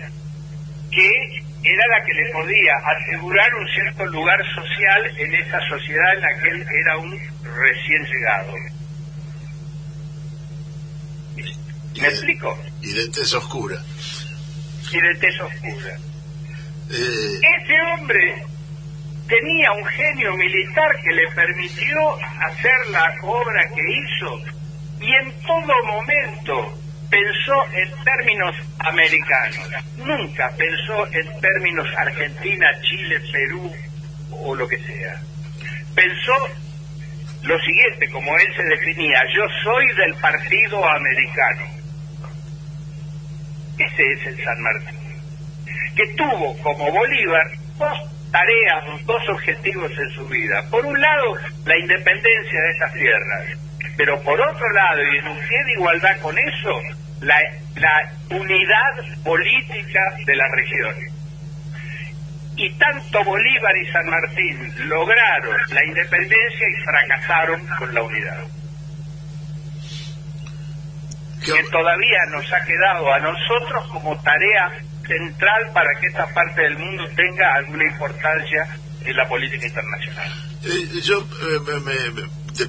que 0.90 1.42
era 1.64 1.86
la 1.88 2.04
que 2.04 2.12
le 2.14 2.32
podía 2.32 2.72
asegurar 2.84 3.54
un 3.54 3.68
cierto 3.68 4.06
lugar 4.06 4.38
social 4.54 5.18
en 5.18 5.34
esa 5.34 5.58
sociedad 5.68 6.14
en 6.14 6.20
la 6.20 6.42
que 6.42 6.48
él 6.48 6.66
era 6.82 6.96
un 6.98 7.10
recién 7.42 8.04
llegado. 8.04 8.54
¿Me 12.00 12.08
explico? 12.08 12.58
Y 12.80 12.92
de 12.92 13.08
tez 13.08 13.32
oscura. 13.34 13.76
Y 14.90 15.00
de 15.00 15.14
tez 15.20 15.40
oscura. 15.40 15.96
Eh, 16.90 17.40
Ese 17.40 17.80
hombre 17.94 18.44
tenía 19.32 19.72
un 19.72 19.84
genio 19.86 20.36
militar 20.36 20.94
que 21.02 21.14
le 21.14 21.26
permitió 21.34 22.16
hacer 22.20 22.90
la 22.90 23.14
obra 23.22 23.66
que 23.74 23.80
hizo 23.80 24.42
y 25.00 25.14
en 25.14 25.32
todo 25.46 25.84
momento 25.86 26.78
pensó 27.08 27.64
en 27.72 28.04
términos 28.04 28.54
americanos, 28.78 29.70
nunca 29.96 30.52
pensó 30.58 31.06
en 31.06 31.40
términos 31.40 31.86
Argentina, 31.96 32.66
Chile, 32.82 33.20
Perú 33.32 33.72
o 34.32 34.54
lo 34.54 34.68
que 34.68 34.78
sea. 34.78 35.18
Pensó 35.94 36.34
lo 37.42 37.58
siguiente, 37.60 38.10
como 38.10 38.36
él 38.36 38.54
se 38.54 38.64
definía, 38.64 39.18
yo 39.34 39.44
soy 39.64 39.86
del 39.94 40.14
partido 40.16 40.84
americano. 40.84 41.66
Ese 43.78 44.12
es 44.12 44.26
el 44.26 44.44
San 44.44 44.60
Martín, 44.60 44.98
que 45.96 46.06
tuvo 46.16 46.54
como 46.62 46.92
Bolívar 46.92 47.50
dos 47.78 48.12
tareas, 48.32 49.06
dos 49.06 49.22
objetivos 49.28 49.92
en 49.96 50.10
su 50.10 50.26
vida. 50.26 50.64
Por 50.70 50.84
un 50.84 50.98
lado, 51.00 51.36
la 51.64 51.78
independencia 51.78 52.60
de 52.60 52.70
esas 52.70 52.92
tierras, 52.94 53.58
pero 53.96 54.20
por 54.22 54.40
otro 54.40 54.72
lado, 54.72 55.02
y 55.02 55.18
en 55.18 55.28
un 55.28 55.38
pie 55.38 55.64
de 55.64 55.72
igualdad 55.74 56.18
con 56.20 56.36
eso, 56.38 56.80
la, 57.20 57.36
la 57.76 58.12
unidad 58.30 59.22
política 59.22 60.00
de 60.26 60.36
la 60.36 60.48
región. 60.56 60.94
Y 62.56 62.70
tanto 62.74 63.24
Bolívar 63.24 63.76
y 63.76 63.92
San 63.92 64.06
Martín 64.06 64.88
lograron 64.88 65.56
la 65.70 65.84
independencia 65.84 66.66
y 66.68 66.84
fracasaron 66.84 67.66
con 67.78 67.94
la 67.94 68.02
unidad. 68.02 68.44
Que 71.44 71.62
todavía 71.70 72.18
nos 72.30 72.52
ha 72.52 72.64
quedado 72.64 73.12
a 73.12 73.18
nosotros 73.18 73.88
como 73.90 74.16
tarea 74.22 74.70
central 75.06 75.72
para 75.72 75.88
que 76.00 76.06
esta 76.06 76.26
parte 76.32 76.62
del 76.62 76.78
mundo 76.78 77.04
tenga 77.14 77.54
alguna 77.54 77.84
importancia 77.84 78.78
en 79.04 79.16
la 79.16 79.28
política 79.28 79.66
internacional. 79.66 80.32
Eh, 80.64 81.00
yo 81.02 81.20
eh, 81.20 82.60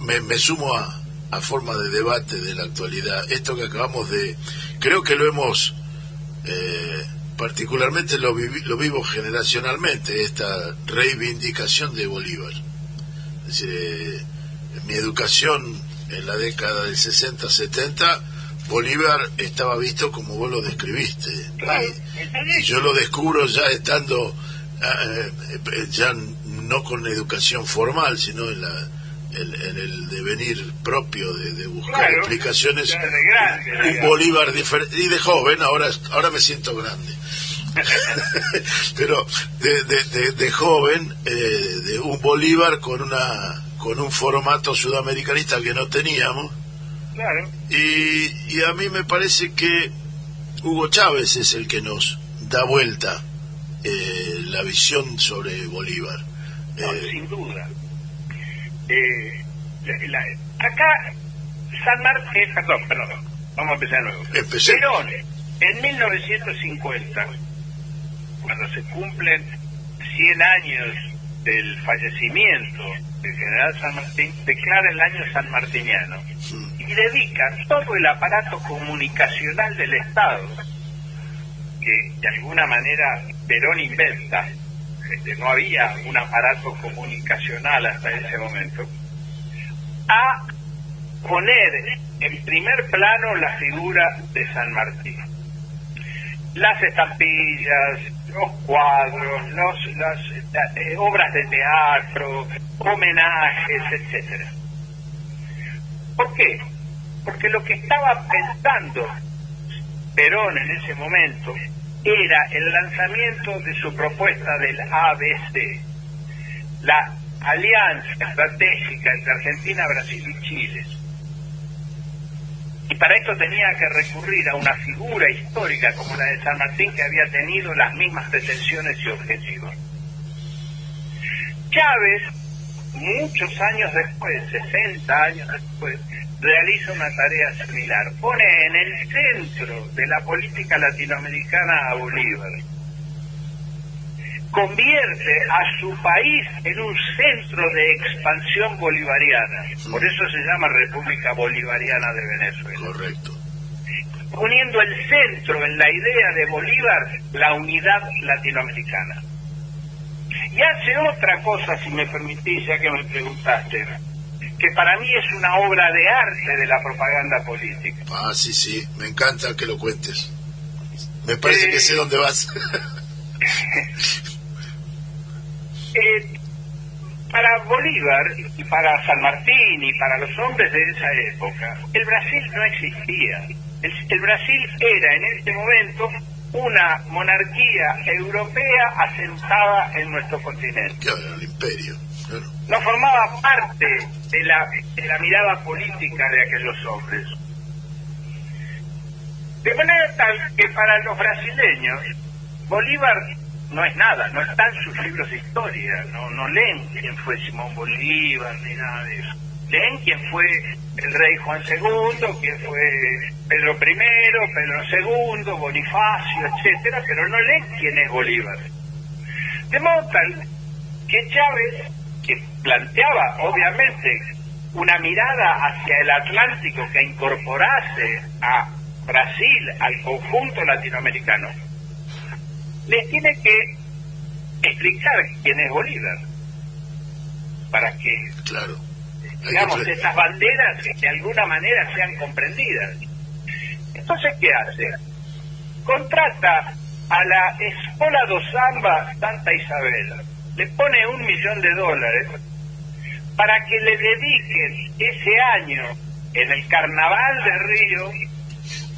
me, 0.00 0.20
me, 0.20 0.38
sumo 0.38 0.74
a, 0.74 1.02
a, 1.30 1.40
forma 1.40 1.76
de 1.76 1.90
debate 1.90 2.40
de 2.40 2.54
la 2.54 2.64
actualidad. 2.64 3.30
Esto 3.30 3.56
que 3.56 3.64
acabamos 3.64 4.10
de... 4.10 4.36
Creo 4.78 5.02
que 5.02 5.16
lo 5.16 5.28
hemos... 5.28 5.74
Eh, 6.44 7.06
particularmente 7.36 8.18
lo, 8.18 8.34
lo 8.34 8.76
vivo 8.76 9.02
generacionalmente, 9.02 10.22
esta 10.22 10.76
reivindicación 10.86 11.94
de 11.94 12.06
Bolívar. 12.06 12.52
Es 13.48 13.60
decir, 13.60 14.26
mi 14.86 14.94
educación 14.94 15.80
en 16.10 16.26
la 16.26 16.36
década 16.36 16.84
del 16.84 16.96
60-70 16.96 18.20
Bolívar 18.70 19.20
estaba 19.36 19.76
visto 19.76 20.12
como 20.12 20.36
vos 20.36 20.50
lo 20.50 20.62
describiste. 20.62 21.28
Y, 22.58 22.62
yo 22.62 22.80
lo 22.80 22.94
descubro 22.94 23.44
ya 23.46 23.62
estando, 23.62 24.34
eh, 24.80 25.32
eh, 25.72 25.86
ya 25.90 26.14
no 26.46 26.84
con 26.84 27.04
educación 27.06 27.66
formal, 27.66 28.16
sino 28.16 28.48
en, 28.48 28.62
la, 28.62 28.88
en, 29.32 29.76
el 29.76 30.08
devenir 30.08 30.72
propio 30.84 31.32
de, 31.34 31.66
buscar 31.66 32.12
explicaciones. 32.12 32.94
un 32.94 34.08
Bolívar 34.08 34.52
diferente. 34.52 34.96
Y 34.96 35.08
de 35.08 35.18
joven, 35.18 35.60
ahora, 35.62 35.90
ahora 36.12 36.30
me 36.30 36.38
siento 36.38 36.76
grande. 36.76 37.12
Pero 38.96 39.26
de, 39.58 39.84
de, 39.84 40.32
de 40.32 40.50
joven, 40.52 41.12
eh, 41.24 41.30
de 41.30 41.98
un 41.98 42.20
Bolívar 42.20 42.78
con, 42.78 43.02
una, 43.02 43.64
con 43.78 43.98
un 43.98 44.12
formato 44.12 44.76
sudamericanista 44.76 45.60
que 45.60 45.74
no 45.74 45.88
teníamos 45.88 46.59
y, 47.68 48.62
a 48.62 48.74
mí 48.74 48.88
me 48.88 49.04
parece 49.04 49.52
que 49.52 49.90
Hugo 50.62 50.88
Chávez 50.88 51.36
es 51.36 51.54
el 51.54 51.68
que 51.68 51.80
nos 51.80 52.18
da 52.42 52.64
vuelta 52.64 53.22
eh, 53.84 54.40
la 54.46 54.62
visión 54.62 55.18
sobre 55.18 55.66
Bolívar. 55.66 56.18
Eh, 56.76 57.08
sin 57.10 57.28
duda. 57.28 57.68
Eh, 58.88 59.44
acá, 60.58 61.14
San 61.84 62.02
Martín, 62.02 62.54
perdón, 62.54 62.80
perdón, 62.88 63.08
vamos 63.56 63.70
a 63.70 63.74
empezar 63.74 63.98
de 63.98 64.04
nuevo. 64.04 64.24
Perón, 64.66 65.08
en 65.60 65.82
1950, 65.82 67.26
cuando 68.42 68.74
se 68.74 68.82
cumplen 68.82 69.44
100 70.16 70.42
años 70.42 71.09
del 71.42 71.80
fallecimiento 71.82 72.82
del 73.22 73.32
general 73.34 73.80
San 73.80 73.94
Martín, 73.94 74.32
declara 74.44 74.90
el 74.90 75.00
año 75.00 75.32
sanmartiniano 75.32 76.16
y 76.78 76.84
dedica 76.84 77.56
todo 77.68 77.94
el 77.94 78.06
aparato 78.06 78.58
comunicacional 78.60 79.76
del 79.76 79.94
Estado, 79.94 80.48
que 81.80 82.12
de 82.20 82.28
alguna 82.28 82.66
manera 82.66 83.22
Perón 83.46 83.80
inventa, 83.80 84.46
este, 85.14 85.36
no 85.36 85.48
había 85.48 85.94
un 86.06 86.16
aparato 86.16 86.74
comunicacional 86.80 87.86
hasta 87.86 88.10
ese 88.10 88.38
momento, 88.38 88.86
a 90.08 90.46
poner 91.26 91.70
en 92.20 92.44
primer 92.44 92.90
plano 92.90 93.36
la 93.36 93.56
figura 93.56 94.04
de 94.32 94.52
San 94.52 94.72
Martín. 94.72 95.16
Las 96.54 96.82
estampillas, 96.82 98.00
los 98.34 98.52
cuadros, 98.66 99.50
los, 99.50 99.96
las 99.96 100.76
eh, 100.76 100.96
obras 100.96 101.32
de 101.32 101.44
teatro, 101.46 102.46
homenajes, 102.78 103.82
etcétera. 103.92 104.50
¿Por 106.16 106.34
qué? 106.34 106.58
Porque 107.24 107.48
lo 107.48 107.62
que 107.64 107.74
estaba 107.74 108.26
pensando 108.28 109.06
Perón 110.14 110.58
en 110.58 110.70
ese 110.76 110.94
momento 110.96 111.54
era 112.04 112.38
el 112.50 112.72
lanzamiento 112.72 113.58
de 113.60 113.74
su 113.74 113.94
propuesta 113.94 114.58
del 114.58 114.80
ABC, 114.80 115.80
la 116.82 117.12
alianza 117.40 118.24
estratégica 118.28 119.10
entre 119.14 119.32
Argentina, 119.32 119.84
Brasil 119.86 120.24
y 120.28 120.42
Chile. 120.42 120.86
Y 122.90 122.94
para 122.96 123.16
esto 123.16 123.36
tenía 123.36 123.68
que 123.78 123.88
recurrir 123.88 124.48
a 124.50 124.56
una 124.56 124.74
figura 124.74 125.30
histórica 125.30 125.92
como 125.94 126.16
la 126.16 126.24
de 126.24 126.42
San 126.42 126.58
Martín 126.58 126.92
que 126.92 127.02
había 127.02 127.24
tenido 127.30 127.72
las 127.74 127.94
mismas 127.94 128.28
pretensiones 128.28 128.98
y 129.04 129.08
objetivos. 129.08 129.74
Chávez 131.70 132.22
muchos 132.94 133.60
años 133.60 133.92
después, 133.94 134.42
60 134.50 135.22
años 135.22 135.48
después, 135.48 136.00
realiza 136.40 136.92
una 136.92 137.08
tarea 137.14 137.64
similar. 137.64 138.12
Pone 138.20 138.44
en 138.66 138.74
el 138.74 139.08
centro 139.08 139.86
de 139.94 140.06
la 140.08 140.20
política 140.24 140.76
latinoamericana 140.76 141.90
a 141.90 141.94
Bolívar. 141.94 142.50
Convierte 144.50 145.34
a 145.48 145.80
su 145.80 145.90
país 146.02 146.46
en 146.64 146.80
un 146.80 146.94
centro 147.16 147.62
de 147.72 147.92
expansión 147.92 148.76
bolivariana. 148.78 149.62
Por 149.90 150.04
eso 150.04 150.22
se 150.30 150.38
llama 150.38 150.68
República 150.68 151.32
Bolivariana 151.34 152.12
de 152.12 152.26
Venezuela. 152.38 152.86
Correcto. 152.86 153.36
Poniendo 154.32 154.80
el 154.80 154.94
centro 155.08 155.64
en 155.64 155.78
la 155.78 155.90
idea 155.90 156.32
de 156.34 156.50
Bolívar 156.50 157.20
la 157.32 157.54
unidad 157.54 158.02
latinoamericana. 158.22 159.22
Y 160.52 160.60
hace 160.62 160.96
otra 160.98 161.40
cosa, 161.42 161.76
si 161.78 161.90
me 161.90 162.06
permitís, 162.06 162.66
ya 162.66 162.78
que 162.78 162.90
me 162.90 163.04
preguntaste, 163.04 163.86
que 164.58 164.70
para 164.74 164.98
mí 164.98 165.06
es 165.06 165.38
una 165.38 165.56
obra 165.58 165.92
de 165.92 166.08
arte 166.08 166.56
de 166.60 166.66
la 166.66 166.82
propaganda 166.82 167.44
política. 167.44 168.04
Ah, 168.10 168.32
sí, 168.34 168.52
sí, 168.52 168.86
me 168.98 169.06
encanta 169.06 169.56
que 169.56 169.66
lo 169.66 169.78
cuentes. 169.78 170.32
Me 171.26 171.36
parece 171.36 171.70
que 171.70 171.80
sé 171.80 171.94
dónde 171.94 172.16
vas. 172.18 172.48
Eh, 175.94 176.40
para 177.30 177.64
Bolívar 177.64 178.22
y 178.56 178.64
para 178.64 179.06
San 179.06 179.20
Martín 179.22 179.82
y 179.82 179.92
para 179.98 180.18
los 180.18 180.38
hombres 180.38 180.72
de 180.72 180.82
esa 180.82 181.06
época, 181.32 181.78
el 181.92 182.04
Brasil 182.04 182.42
no 182.54 182.64
existía. 182.64 183.38
el 183.82 184.20
Brasil 184.20 184.66
era 184.80 185.14
en 185.14 185.24
este 185.38 185.52
momento 185.52 186.10
una 186.52 186.98
monarquía 187.08 187.94
europea 188.06 188.84
asentada 188.96 189.92
en 189.94 190.10
nuestro 190.10 190.42
continente. 190.42 190.96
Claro, 190.98 191.34
el 191.34 191.42
imperio. 191.44 191.94
No 192.68 192.80
formaba 192.80 193.40
parte 193.40 193.86
de 194.30 194.44
la, 194.44 194.66
de 194.94 195.06
la 195.06 195.18
mirada 195.18 195.64
política 195.64 196.24
de 196.30 196.42
aquellos 196.42 196.86
hombres. 196.86 197.26
De 199.62 199.74
manera 199.74 200.16
tal 200.16 200.56
que 200.56 200.68
para 200.70 200.98
los 201.04 201.18
brasileños, 201.18 202.00
Bolívar 202.68 203.16
no 203.70 203.84
es 203.84 203.96
nada, 203.96 204.28
no 204.28 204.42
están 204.42 204.74
sus 204.84 204.98
libros 204.98 205.30
de 205.30 205.36
historia, 205.36 206.04
no, 206.12 206.28
no 206.30 206.48
leen 206.48 206.86
quién 206.88 207.16
fue 207.18 207.36
Simón 207.44 207.72
Bolívar 207.74 208.54
ni 208.64 208.74
nada 208.74 209.04
de 209.04 209.18
eso. 209.18 209.34
Leen 209.68 209.98
quién 209.98 210.18
fue 210.30 210.44
el 210.96 211.12
rey 211.14 211.36
Juan 211.44 211.62
II, 211.68 212.26
quién 212.40 212.58
fue 212.60 212.80
Pedro 213.48 213.72
I, 213.72 213.78
Pedro 214.54 215.44
II, 215.44 215.52
Bonifacio, 215.52 216.46
etcétera, 216.46 217.02
pero 217.06 217.28
no 217.28 217.40
leen 217.40 217.64
quién 217.78 217.98
es 217.98 218.10
Bolívar. 218.10 218.58
De 219.70 219.78
modo 219.78 220.08
tal 220.08 220.42
que 221.06 221.28
Chávez, 221.28 221.92
que 222.26 222.42
planteaba 222.62 223.36
obviamente 223.42 224.20
una 224.74 224.98
mirada 224.98 225.66
hacia 225.66 225.96
el 226.00 226.10
Atlántico 226.10 226.88
que 226.92 227.02
incorporase 227.02 228.22
a 228.42 228.68
Brasil 229.06 229.70
al 229.78 230.00
conjunto 230.02 230.64
latinoamericano, 230.64 231.48
les 232.86 233.10
tiene 233.10 233.34
que 233.42 233.76
explicar 234.62 235.16
quién 235.42 235.58
es 235.60 235.70
Bolívar 235.70 236.18
para 237.70 237.92
que 237.92 238.14
claro 238.44 238.90
digamos, 239.48 239.86
esas 239.86 240.14
banderas 240.14 240.84
de 241.00 241.08
alguna 241.08 241.46
manera 241.46 241.94
sean 241.94 242.14
comprendidas. 242.16 242.96
Entonces, 243.94 244.34
¿qué 244.40 244.48
hace? 244.52 244.86
Contrata 245.84 246.74
a 247.08 247.24
la 247.24 247.56
Escuela 247.58 248.18
do 248.28 248.40
Samba 248.52 249.12
Santa 249.18 249.52
Isabel, 249.52 250.22
le 250.56 250.66
pone 250.68 251.06
un 251.08 251.24
millón 251.24 251.60
de 251.60 251.74
dólares 251.74 252.28
para 253.36 253.54
que 253.64 253.80
le 253.80 253.96
dediquen 253.96 254.92
ese 254.98 255.40
año 255.58 255.82
en 256.34 256.52
el 256.52 256.68
Carnaval 256.68 257.44
de 257.44 257.58
Río 257.58 258.10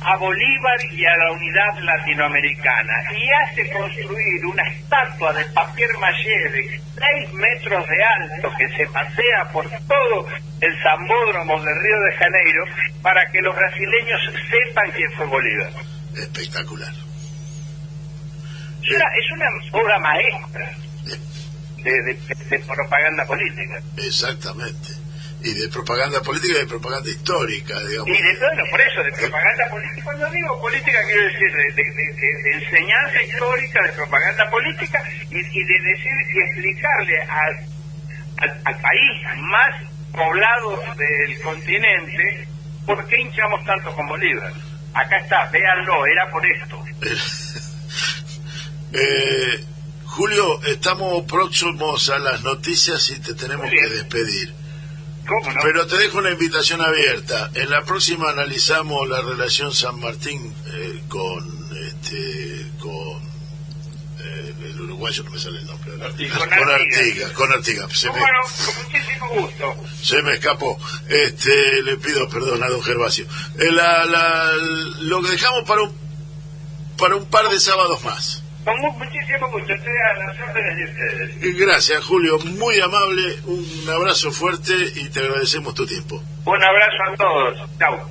a 0.04 0.16
Bolívar 0.16 0.78
y 0.90 1.04
a 1.04 1.16
la 1.16 1.32
unidad 1.32 1.78
latinoamericana 1.82 2.92
y 3.16 3.30
hace 3.30 3.70
construir 3.70 4.46
una 4.46 4.62
estatua 4.68 5.32
de 5.32 5.44
papier 5.46 5.90
maché 5.98 6.48
de 6.50 6.80
6 6.98 7.32
metros 7.34 7.86
de 7.88 8.04
alto 8.04 8.52
que 8.58 8.68
se 8.76 8.86
pasea 8.88 9.44
por 9.52 9.68
todo 9.70 10.26
el 10.60 10.82
Zambódromo 10.82 11.60
de 11.60 11.74
Río 11.74 12.00
de 12.00 12.16
Janeiro 12.16 12.64
para 13.02 13.24
que 13.30 13.40
los 13.40 13.54
brasileños 13.54 14.20
sepan 14.50 14.90
quién 14.92 15.12
fue 15.12 15.26
Bolívar. 15.26 15.72
Espectacular. 16.14 16.92
Es 18.82 18.90
una, 18.90 19.04
es 19.16 19.32
una 19.32 19.80
obra 19.80 19.98
maestra 20.00 20.72
de, 21.76 22.02
de, 22.02 22.34
de 22.50 22.58
propaganda 22.60 23.24
política. 23.26 23.80
Exactamente. 23.96 25.01
Y 25.44 25.54
de 25.54 25.68
propaganda 25.68 26.20
política 26.22 26.54
y 26.56 26.60
de 26.60 26.66
propaganda 26.66 27.10
histórica, 27.10 27.74
digamos. 27.80 28.08
Y 28.08 28.22
de 28.22 28.36
bueno, 28.38 28.62
por 28.70 28.80
eso, 28.80 29.02
de 29.02 29.12
propaganda 29.12 29.64
política. 29.70 30.04
Cuando 30.04 30.30
digo 30.30 30.60
política, 30.60 30.98
quiero 31.04 31.22
decir 31.24 31.52
de, 31.52 31.64
de, 31.74 31.90
de- 31.90 32.42
de 32.42 32.52
enseñanza 32.64 33.22
histórica, 33.22 33.82
de 33.82 33.92
propaganda 33.92 34.50
política 34.50 35.02
y, 35.30 35.38
y 35.38 35.64
de 35.64 35.80
decir 35.90 36.12
y 36.34 36.38
explicarle 36.40 37.22
al, 37.22 37.56
al, 38.38 38.60
al 38.64 38.80
país 38.80 39.22
más 39.40 39.74
poblado 40.12 40.82
del 40.96 41.40
continente 41.40 42.46
por 42.86 43.06
qué 43.08 43.20
hinchamos 43.20 43.64
tanto 43.64 43.94
con 43.96 44.06
Bolívar. 44.06 44.52
Acá 44.94 45.16
está, 45.18 45.46
véanlo, 45.50 46.06
era 46.06 46.30
por 46.30 46.44
esto. 46.46 46.84
Eh, 48.94 49.64
Julio, 50.04 50.62
estamos 50.64 51.24
próximos 51.24 52.10
a 52.10 52.18
las 52.18 52.42
noticias 52.42 53.08
y 53.10 53.20
te 53.20 53.32
tenemos 53.34 53.70
que 53.70 53.88
despedir. 53.88 54.52
¿Cómo 55.26 55.52
no? 55.52 55.60
Pero 55.62 55.86
te 55.86 55.96
dejo 55.98 56.18
una 56.18 56.30
invitación 56.30 56.80
abierta. 56.80 57.50
En 57.54 57.70
la 57.70 57.82
próxima 57.84 58.30
analizamos 58.30 59.08
la 59.08 59.20
relación 59.22 59.72
San 59.72 60.00
Martín 60.00 60.52
eh, 60.66 61.02
con 61.08 61.68
este 61.86 62.66
con 62.80 63.22
eh, 64.20 64.54
el 64.64 64.80
uruguayo 64.80 65.22
no 65.24 65.30
me 65.30 65.38
sale 65.38 65.58
el 65.60 65.66
nombre. 65.66 65.96
¿no? 65.96 66.04
Artigas. 66.06 66.38
Con 66.38 66.48
Con 66.48 66.70
Artigas, 66.70 67.30
con 67.32 67.52
Artigas. 67.52 67.92
Se 67.98 68.06
me, 68.10 68.18
Bueno, 68.18 68.38
con 68.66 68.84
muchísimo 68.84 69.28
gusto. 69.30 69.74
se 70.02 70.22
me 70.22 70.32
escapó. 70.34 70.78
Este, 71.08 71.82
le 71.82 71.96
pido 71.98 72.28
perdón 72.28 72.62
a 72.64 72.68
don 72.68 72.82
Gervasio. 72.82 73.26
Eh, 73.58 73.70
la- 73.70 74.04
la- 74.06 74.52
lo 75.00 75.22
dejamos 75.22 75.64
para 75.66 75.82
un 75.82 76.02
para 76.98 77.16
un 77.16 77.26
par 77.26 77.48
de 77.48 77.58
sábados 77.58 78.02
más. 78.04 78.41
Con 78.64 78.78
mu- 78.80 78.92
muchísimo 78.92 79.50
gusto. 79.50 79.72
Estoy 79.72 79.92
a 79.92 80.18
las 80.18 80.40
órdenes 80.48 80.76
de 80.76 80.84
ustedes. 80.84 81.58
Gracias, 81.58 82.04
Julio. 82.04 82.38
Muy 82.38 82.80
amable. 82.80 83.36
Un 83.46 83.88
abrazo 83.92 84.30
fuerte 84.30 84.72
y 84.96 85.08
te 85.10 85.20
agradecemos 85.20 85.74
tu 85.74 85.84
tiempo. 85.86 86.22
Un 86.44 86.62
abrazo 86.62 87.02
a 87.12 87.16
todos. 87.16 87.70
Chau. 87.78 87.98